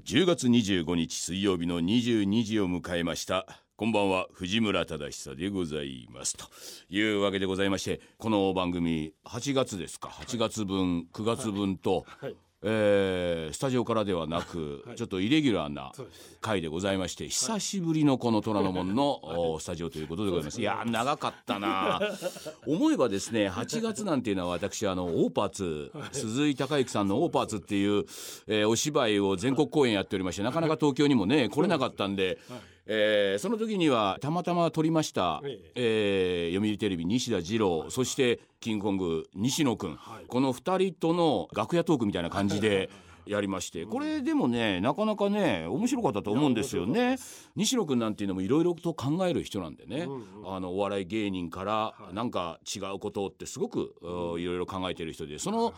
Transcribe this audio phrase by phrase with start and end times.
[0.00, 3.46] 10月25日水曜日の22時を迎えました。
[3.76, 6.34] こんばんは藤村忠久でございます。
[6.36, 6.46] と
[6.88, 12.06] いうわけでございましてこの番組8月ですか？8月分9月分と、
[12.64, 15.92] えースタジオからではなく、ちょっとイレギュラーな
[16.40, 19.20] 回でございまして久しぶりのこの虎ノ門の、
[19.52, 20.60] おスタジオということでございます。
[20.60, 22.00] いやー長かったな
[22.66, 28.04] 思えばですね8月なんていうのは私あのオーパーツ鈴井孝之さんの「オーパーツ」っていう、
[28.46, 32.38] えーお芝居を全国公演やっておりましてなかなか東京にもね来れなかったんで、
[32.86, 36.48] えーその時にはたまたま撮りました、ええ。
[36.50, 40.24] ー読売テレビ西田次郎そしてキングコング西野君、はい。
[40.26, 42.90] この2人との楽屋トークみたいな感じで。
[43.24, 47.18] やりましてこれでもねなかなかね面白かったと思うんですよね。
[47.54, 50.08] 西野君なんていうのもいろいろと考える人なんでね、
[50.44, 54.42] あのお笑い芸人からなんか違うことってすごくうん。
[54.42, 55.72] いろいろ考えてる人でその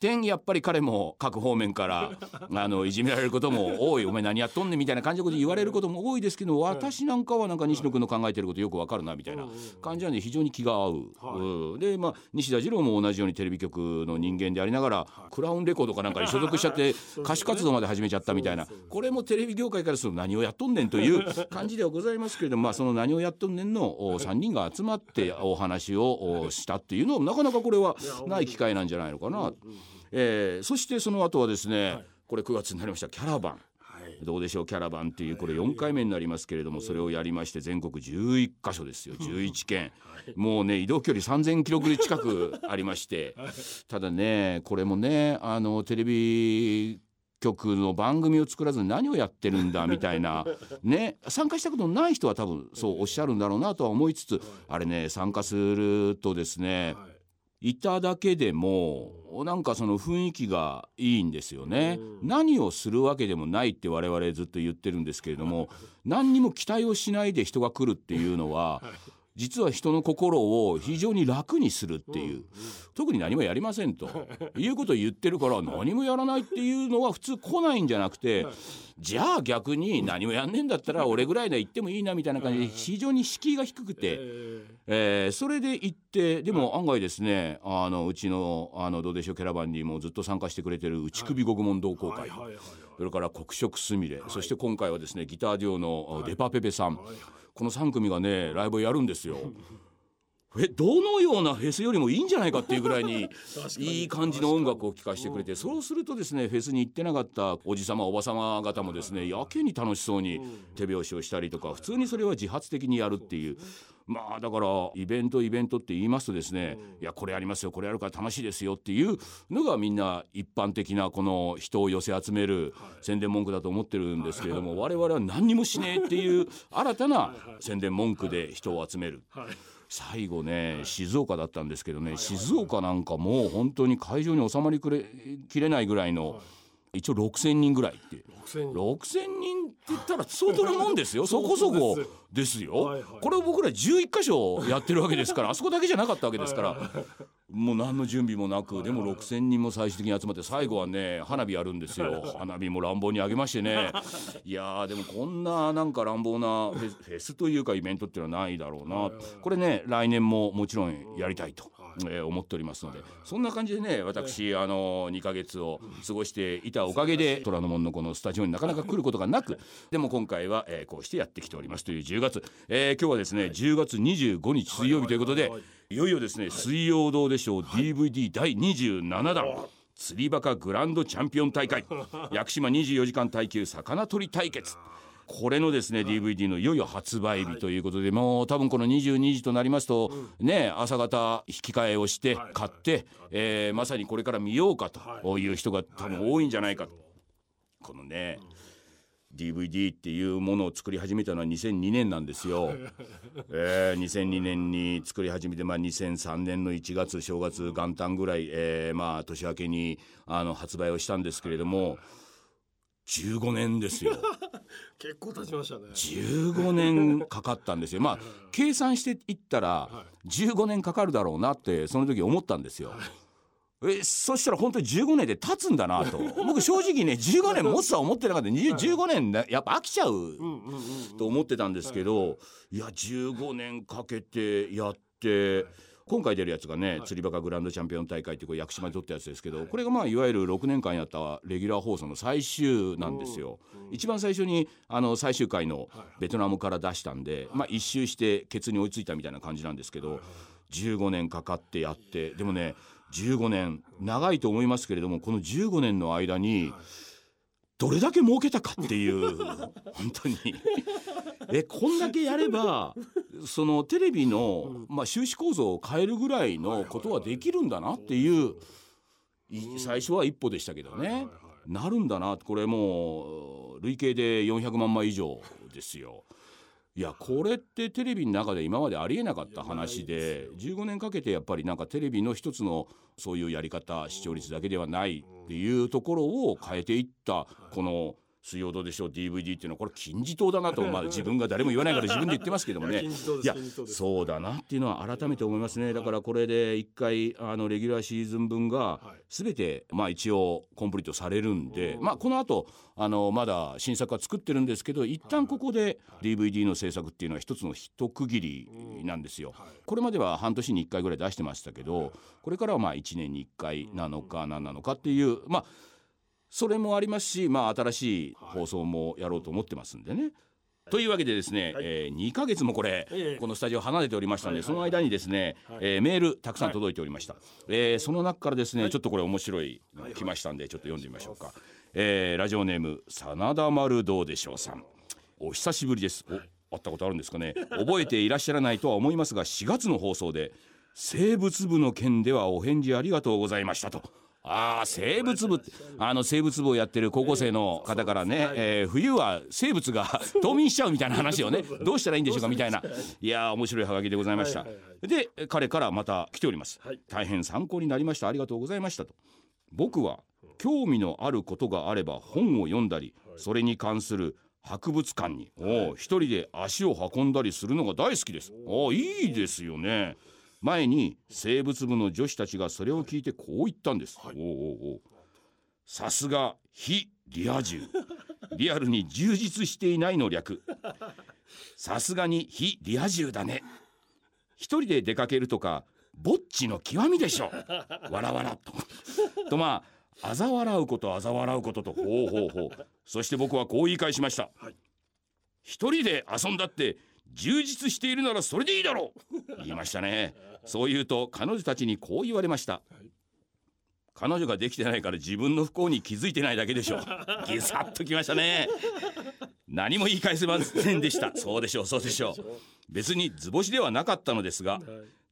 [0.00, 2.10] 点やっぱり彼も各方面から
[2.54, 9.46] あのいじめられることも多い「お前何やっとんねん」みたいな感じのこと言われることも多いですけど私なんかはなんか西野君の考えてることよくわかるなみたいな
[9.80, 10.94] 感じなんで非常に気が合う。
[11.38, 11.78] うん。
[11.78, 18.66] でまあ西田次郎も同じようにテレビ局の人間でありながらクラウンレコードかなんかに所属しちゃって 歌手活動まで始めちゃったみたいな。
[18.88, 29.52] これもテレビ業界からすると何をやっとんねんという感じではございますけれどもまあその何をやっとんねんのお3人が集まってお話をおしたっていうのはなかなかこれはない機会なんじゃないのかな。
[30.12, 33.52] えーそしてその後はですね、これ9月になりましたキャラバン。
[33.78, 34.24] はい。
[34.24, 39.14] どうでしょうキャラバンっていうこれ4回目になりますけれどもそれをやりまして全国11カ所ですよ。
[39.16, 39.92] 11県。
[40.34, 43.36] もうね移動距離3,000キロぐらい近くありまして
[43.86, 47.00] ただねこれもねあのテレビ
[47.38, 50.44] 局の番組を作らずに何をやってるんだみたいな
[50.82, 57.06] ね参加したことのない人は多分そうおっしゃるんだろうなとは思いつつあれね参加するとですねは
[57.62, 57.70] い。
[57.70, 59.12] いただけでも
[59.44, 61.98] なんかその雰囲気がいいんですよね。
[62.22, 65.68] 何をするわけでもないって我々ずっと言ってるんですけれども
[66.04, 68.82] 何にも期待をしないで人が来るっていうのは
[69.36, 72.44] 実は人の心を非常に楽にするっていう。
[72.94, 74.08] 特に何もやりませんと。
[74.56, 78.46] いうことを言ってるから何もやらないっていうのは普通来ないんじゃなくて
[78.98, 84.00] じゃあ逆に何もやんねえんだったら俺ぐらいで行ってもいいなみたいな感じで非常に敷居が低くて。
[84.02, 92.30] ええーそれで行ってでも案外ですねあのうちのあのどうでしょうキャラバンにもずっと参加してくれてる内首獄門同好会、
[92.96, 96.98] それから黒色すみれ、そして今回はですねギターデュオのデパペペさん、
[97.56, 99.38] この3組がねライブをやるんですよ。
[100.58, 103.28] えどのようなフェスよりもいいんじゃないかっていうぐらいに
[103.78, 110.40] いい感じの音楽を聴かせてくれてそうするとですねフェスに行ってなかったおじさまおばさま方もですねやけに楽しそうに
[110.74, 113.58] 手拍子をしたりとか普通にそれは自発的にやるっていう。
[114.06, 119.16] まあだからイベントイベントって言いますとですね、いやこれやりますよこれやるから楽しいですよっていう
[119.50, 122.72] のがみんな一般的なこの人を寄せ集める
[123.02, 129.24] 宣伝文句だと思ってるんですけれども我々は何にもしねえっていう 新たな宣伝文句で人を集める。
[129.30, 129.46] はい。
[129.88, 135.04] 最後ね静岡だったんですけどね静岡なんかもう本当に会場に収まりくれ
[135.48, 136.40] きれないぐらいの
[136.96, 138.24] 一応6,000人ぐらいって。
[138.46, 138.72] 6000人。
[138.72, 141.26] 6,000人って言ったら相当なもんですよ。
[141.28, 141.96] そこそこ
[142.32, 142.62] です。
[142.62, 142.74] よ。
[142.74, 143.20] はいはい。
[143.20, 146.90] これを僕ら11箇所やってるわけですからあそこだけじゃなかったわけですから。
[147.48, 152.22] もう何の準備もなくでも6,000人も最終的に集まって最後はね花火やるんですよ。
[152.38, 153.92] 花火も乱暴に上げましてね。
[154.44, 159.10] いやーでもこんななんか乱暴なフェスフェスというかイベントっていうのはないだろうな。
[159.40, 161.70] これね来年ももちろんやりたいと。
[162.02, 169.58] えー思っておりますのでそんな感じでね私あの2ヶ月を過ごしていたおかげで虎ノ門のこのスタジオになかなか来ることがなく
[169.90, 175.50] でも今回は、えーこうしてやってきておりますという10月、えー今日はですね10月25日水曜日ということで
[175.90, 179.66] いよいよですね「水曜どうでしょう」DVD 第27弾。
[179.96, 181.84] 釣りバカグランドチャンピオン大会。
[182.30, 184.76] 屋久島24時間耐久魚取り対決
[185.26, 196.86] これのですね DVD のいよいよ発売日ということでもう多分この22時となりますとね朝方引き換えをして買ってえーまさにこれから見ようかという人が多分多いんじゃないか。
[196.86, 196.92] と
[197.82, 198.38] このね
[199.36, 202.72] DVD っていうものを作り始めたのは2002年なんですよ。
[203.50, 211.98] えー、2002年に作り始めて、まあ、2003年の1月正月元旦ぐらい、えー、まあ年明けにあの発売をしたんですけれども
[213.06, 214.16] 15年ですよ。
[214.98, 215.86] 結構経ちましたね。
[215.92, 218.00] 15年かかったんですよ。
[218.00, 218.18] まあ
[218.50, 219.88] 計算していったら
[220.26, 222.92] 15年かかるだろうなってその時思ったんですよ。
[223.84, 226.18] えそしたら本当に15年で経つんだなと。
[226.46, 228.48] 僕正直ね15年持つとは思ってなかった。
[228.48, 230.36] 20 15年ねやっぱ飽きちゃう
[231.18, 232.38] と思ってたんですけど
[232.72, 235.66] いや15年かけてやって
[236.08, 243.58] 今回出るやつがね、釣りバカグランドチャンピオン大会ってこれ屋久島で撮ったやつですけど、これがまあいわゆる6年間やったレギュラー放送の最終なんですよ。
[243.90, 245.88] 一番最初にあの最終回の
[246.20, 250.20] ベトナムから出したんで、まあ一周してケツに追いついたみたいな感じなんですけど、
[250.70, 252.76] 15年かかってやってでもね
[253.12, 256.72] 15年長いと思いますけれどもこの15年の間に
[257.78, 260.36] どれだけ儲けたかっていう本当に。
[261.52, 262.94] えこんだけやれば
[263.44, 268.54] そのテレビの、まあ、収支構造を変えるぐらいのことはできるんだなっていう
[269.50, 271.26] い最初は一歩でしたけどね。
[271.66, 272.36] なるんだな。
[272.42, 275.40] これもう累計で400万枚以上
[275.72, 276.24] ですよ。
[276.94, 288.14] いやこれってテレビの中で今までありえなかった話で15年かけてやっぱりなんかテレビの一つのそういうやり方視聴率だけではないっていうところを変えていったこの
[288.46, 293.02] 「水曜どうでしょう DVD」っていうのはこれ金字塔だなと、 まあ、自分が誰も言わないから自分で言ってますけどもね。
[293.42, 295.92] いやそうだなっていうのは改めて思いますね。
[295.92, 309.54] だからこれで1回あのレギュラーシーズン分が全てまあ一応コンプリートされるんで、まあ、この後あのまだ新作は作ってるんですけど一旦ここで DVD の制作っていうのは一つの一区切りなんですよ。
[309.86, 315.64] これまでは半年に1回ぐらい出してましたけどこれからはまあ1年に1回なのか何なのかっていうまあ
[316.50, 320.32] それもありますし、まあ、新しい放送もやろうと思ってますんでね。
[320.90, 324.68] というわけでですね、はい、えー、2か月もこれ、ええ、このスタジオ離れておりましたので、はい。
[324.68, 331.52] はいはい、その間にですね、はい、えー、メールたくさん届いておりました、はい、えー、その中からですね、はい、ちょっとこれ面白いの来ましたんで、ちょっと読んでみましょうか、
[331.92, 334.84] えー、ラジオネーム真田丸どうでしょうさん。
[335.38, 336.24] お久しぶりです。
[336.70, 337.54] お会ったことあるんですかね。
[337.70, 340.52] 覚えていらっしゃらないとは思いますが4月の放送で
[340.94, 344.02] 生物部の件ではお返事ありがとうございましたと
[344.48, 345.60] ああ生物部
[345.98, 350.04] あの生物部をやってる高校生の方からね、えー、冬は生物が
[350.40, 352.80] 冬眠しちゃうみたいな話をねどうしたらいいんでしょうかみたいな。
[353.20, 354.64] いや面白いハガキでございました、
[355.02, 358.28] で彼からまた来ております、大変参考になりました。
[358.28, 359.14] ありがとうございましたと。
[359.72, 360.20] 僕は
[360.58, 368.52] 興味のあることがあれば本を読んだりそれに関する博物館にお一人で足を運んだりするのが大好きです。
[368.66, 370.16] おいいですよね
[370.66, 374.18] 前に生物部の女子たちがそれを聞いてこう言ったんです。
[374.20, 375.00] はい、おおお
[375.86, 377.82] さすが非リア充。
[378.58, 380.64] リアルに充実していないの略。
[381.76, 383.62] さすがに非リア充だね。
[384.56, 387.52] 一人で出かけるとかぼっちの極みでしょ。
[388.10, 388.72] わらわらと。
[389.48, 389.84] とま
[390.20, 392.86] あ嘲笑うこと嘲笑うこととほうほうほう。
[393.04, 394.74] そして僕はこう言い返しました、はい、
[395.62, 396.96] 一人で遊んだって
[397.32, 399.56] 充実しているならそれでいいだろう。
[399.58, 400.34] 言いましたね
[400.66, 402.82] そう言うと彼女たちにこう言われました、
[404.14, 407.00] 彼女ができてないから自分の不幸に気づいてないだけでしょう。
[407.46, 408.68] ギサッときましたね。
[409.68, 411.32] 何も言い返せませんでした。
[411.34, 412.44] そうでしょうそうでしょう。
[412.88, 414.80] 別に図星ではなかったのですが、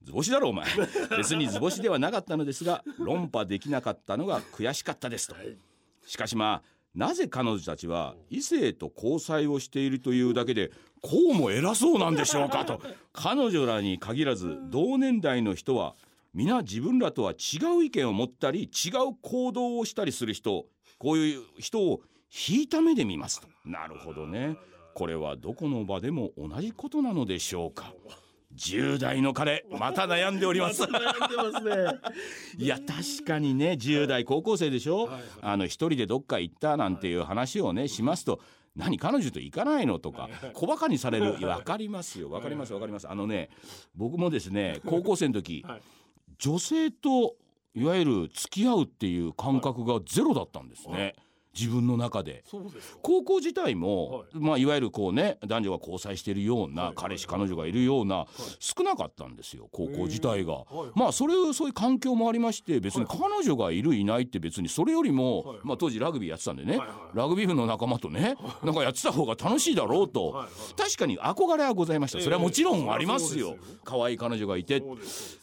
[0.03, 0.67] 図星だろお前。
[1.17, 5.37] 別に図星ではなかったのですが論破できなかったのが悔しかったですと。
[6.07, 10.71] しかしまあなぜ彼女たちは異性と交際をしているというだけで
[11.03, 12.81] こうも偉そうなんでしょうかと。
[13.13, 15.97] 彼女らに限らず同年代の人は
[16.33, 20.67] 皆自分らとは違う意見を持ったり違う行動をしたりする人
[20.99, 22.01] こういう人を
[22.49, 23.49] 引いた目で見ますと。
[23.65, 24.57] なるほどね。
[24.95, 27.93] これはどこの場でも同じことなのでしょうか。
[28.57, 30.83] 10代の彼また悩んでおります。
[30.87, 30.89] ね。
[32.57, 38.41] いや確かにね10代高校生でしょ、はいはい、あの一人でどっか行ったなんていう話をねしますと
[38.77, 39.99] 何彼女と行かないの？
[39.99, 41.33] とか小バカにされる。
[41.39, 42.29] 分 かりますよ。
[42.29, 43.09] 分かります分かります。
[43.09, 43.51] あのね
[43.95, 45.83] 僕もですね高校生の時、はい、
[46.39, 47.37] 女性と
[47.75, 50.95] いわゆる付き合うっていう感覚がゼロだったんですね。
[50.95, 51.15] はい
[51.59, 52.45] 自分の中で。
[53.03, 54.27] 高校自体も、はい。
[54.35, 58.27] まあ、いわゆるこうね男女が交際しているような、彼氏彼女がいるような、
[58.59, 60.65] 少なかったんですよ高校自体が。
[60.95, 66.79] まあそれそういう環境もありまして別に彼女がいるいないって別にそれよりも、まあ、当時ラグビーやってたんでね、
[67.15, 70.45] ラグビー部の仲間とねなんかやってた方が楽しいだろうと、
[70.77, 73.57] 確かに憧れはございましたそれはもちろんありますよ。
[73.85, 74.83] 可愛い彼女がいて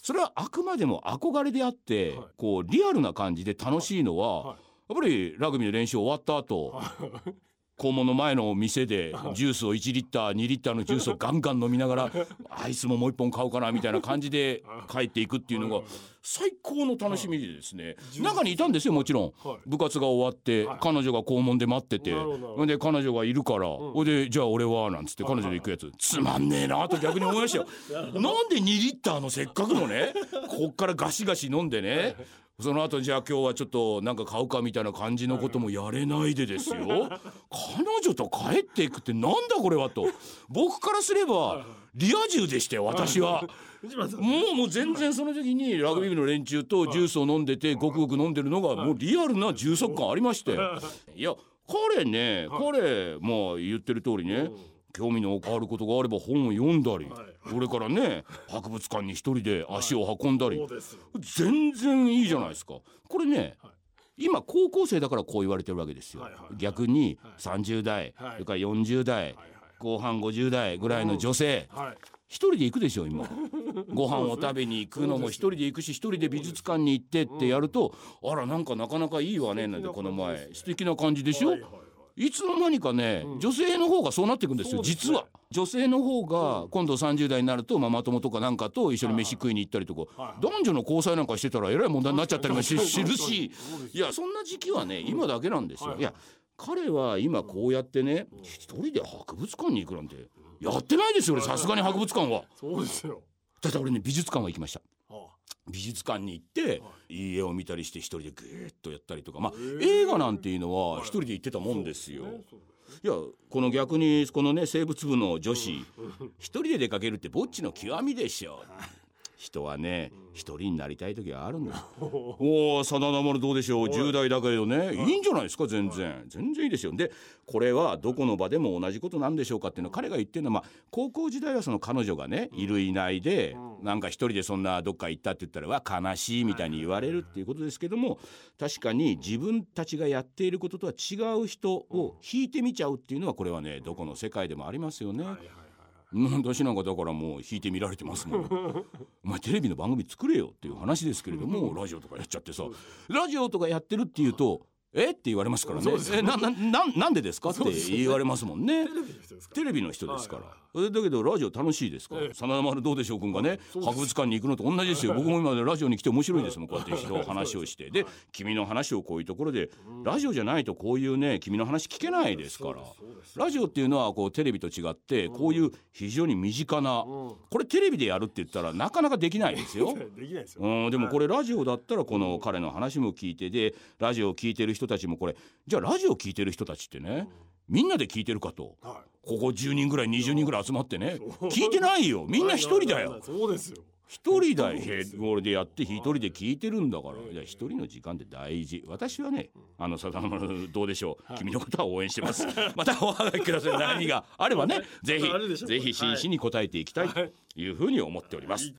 [0.02, 4.58] それはあくまでも憧れであって、こうリアルな感じで楽しいのは、
[4.92, 6.82] やっぱりラグビーの練習終わった後
[7.82, 12.12] 校門の前の店でジュースを1リッター2リッターのジュースをガンガン飲みながら
[12.52, 15.82] アイスももう一本買おうかなみたいな感じで帰っていくっていうのが
[16.22, 17.96] 最高の楽しみでですね。
[18.20, 19.34] 中にいたんですよもちろん。
[19.66, 22.12] 部活が終わって彼女が校門で待ってて。
[22.68, 27.68] で彼女がいるからほでじゃあ俺はなんつって彼女で行くやつつまんねえなと逆に思いましたよ。
[28.14, 30.14] なんで2リッターのせっかくのね
[30.50, 32.16] こっからガシガシ飲んでね
[32.62, 36.78] その後じゃあ今日はちょっとなんか買うかみたいな感じのこともやれないでですよ。
[36.78, 40.08] 彼女と帰っていくってなんだこれはと。
[40.50, 41.66] 僕からすれば
[41.96, 43.44] リア充でしたよ私は。
[44.18, 50.58] もうもう全然その時にラグビー部の連中とジュースを飲んでてごくごく飲んでるのがもうリアルな充足感ありまして。
[51.16, 51.24] い。
[51.24, 51.36] や
[51.68, 54.52] 彼ね彼まあ言ってる通りね
[54.94, 57.50] 興味のあることがあれば本を読んだりはい。
[57.50, 60.98] それからね博物館に一人で足を運んだりそうです。
[61.20, 62.76] 全然いいじゃないですか。
[63.08, 64.26] これねはい。
[64.26, 66.22] 今高校生だからこう言われてるわけですよ。
[66.24, 67.34] はいはい逆にはい。
[67.40, 68.32] 30代はい。
[68.34, 69.36] それから40代はい
[69.80, 71.86] 後半50代ぐらいの女性はい。
[71.88, 73.28] はい一人で行くでしょ今。
[73.94, 77.94] ご飯を食べに行くのも一人で行くし一人で美術館に行ってってやると
[78.24, 80.50] あらなんかなかなかいいわねなんてこの前。
[80.54, 81.50] 素敵な感じでしょ？
[81.50, 81.72] はいはい。
[81.74, 81.80] は
[82.16, 85.02] いいつの間にかね女性の方がそうなっていくんですよそうですね。
[85.02, 85.26] 実は。
[85.50, 93.52] 女性の方が今度30代になるとママ友とかなんかと一緒に飯食いに行ったりとか男女の交際なんかしてたらえらい問題になっちゃったりもしはいするし
[93.94, 96.04] いやそんな時期はね今だけなんですはいよい。
[96.04, 96.14] や
[96.58, 100.16] 彼は今こうやってね一人で博物館に行くなんて
[100.62, 102.44] やってないですよ俺さすがに博物館は。
[102.60, 103.22] そうですよ。
[103.62, 104.80] だって俺ね美術館は行きました。
[104.80, 104.91] あ
[105.70, 107.32] 美術館に行ってはい。
[107.34, 109.40] い絵を見たりして一人でグーッとやったりとか。
[109.40, 112.26] まあ映画なんていうのは一人で行ってたもんですよ。
[113.04, 113.14] いや
[113.50, 115.72] この逆にこのね生物部の女子
[116.38, 118.64] 一人で出かけるってぼっちの極みでしょ
[119.42, 124.94] 人はね一人になりたい時はあるんだ おお真田丸どうでしょう？10代だけどね。
[124.94, 124.98] い。
[125.16, 125.66] いんじゃないですか？
[125.68, 126.24] 全然。
[126.28, 126.92] 全然いいですよ。
[126.96, 127.12] で
[127.48, 138.20] これはどこの場でも同じことなんでしょうかっていうのは彼が言ってるのはまあ高校時代はその彼女がねいるいないでなんか一人でそんなどっか行ったって言ったらわ悲しいみたいに言われるっていうことですけども
[138.60, 145.24] 確かに自分たちがやっていることとは違う人を引いてみちゃうっていうのはこれはねどこの世界でもありますよね。
[145.24, 145.71] はいはい
[146.14, 148.44] 私なんかだからもう引いて見られてますもん
[149.24, 152.64] お前テレビの番組作れよっていう話ですけれどもラジオとかやっちゃってさ
[153.08, 155.12] ラジオとかやってるっていうとえ？
[155.12, 155.84] って言われますからね。
[155.86, 157.52] そうですよえななななんでですか？
[157.52, 158.86] って言われますもんね。
[159.54, 162.34] テレビの人ですから、だけどラジオ楽しいですから、ええ。
[162.34, 165.14] 真田丸どうでしょう君がね博物館に行くのと同じですよ。
[165.14, 166.68] 僕も今までラジオに来て面白いですもん。
[166.68, 167.90] こうやって人 話をして。
[167.90, 169.70] で君の話をこういうところで
[170.04, 172.82] ラジオじゃないとこういうね君の話聞けないですから。
[173.36, 179.94] ラジオっていうのはこうテレビと違ってこういう非常に身近なこれテレビでやるって言ったらなかなかできないですよ。
[180.16, 180.64] できないですよ。
[180.64, 185.36] うん、でもこれラジオだったらこの彼の話も聞いてでラジオを聞いてる人たちもこれ
[185.68, 187.28] じゃあラジオを聞いてる人たちってね
[187.72, 188.76] みんなで聞いてるかと。
[188.82, 191.18] はここ10人ぐらい20人ぐらい集まってね。
[191.44, 192.26] 聞いてないよ。
[192.30, 193.20] みいんな一人だよ。
[193.24, 193.78] そうですよ。
[194.08, 194.80] 一人だよ。
[194.82, 197.42] へこれでやって一人で聞いてるんだから。
[197.44, 198.84] 一人の時間って大事。
[198.88, 201.38] 私はねあのさだまるどうでしょう。
[201.38, 202.46] 君のことは応援してます。
[202.76, 203.78] またおはがきください。
[203.78, 207.20] 何があればねぜひぜひ真摯に答えていきたいと
[207.56, 207.70] い。
[207.70, 208.70] うふうに思っております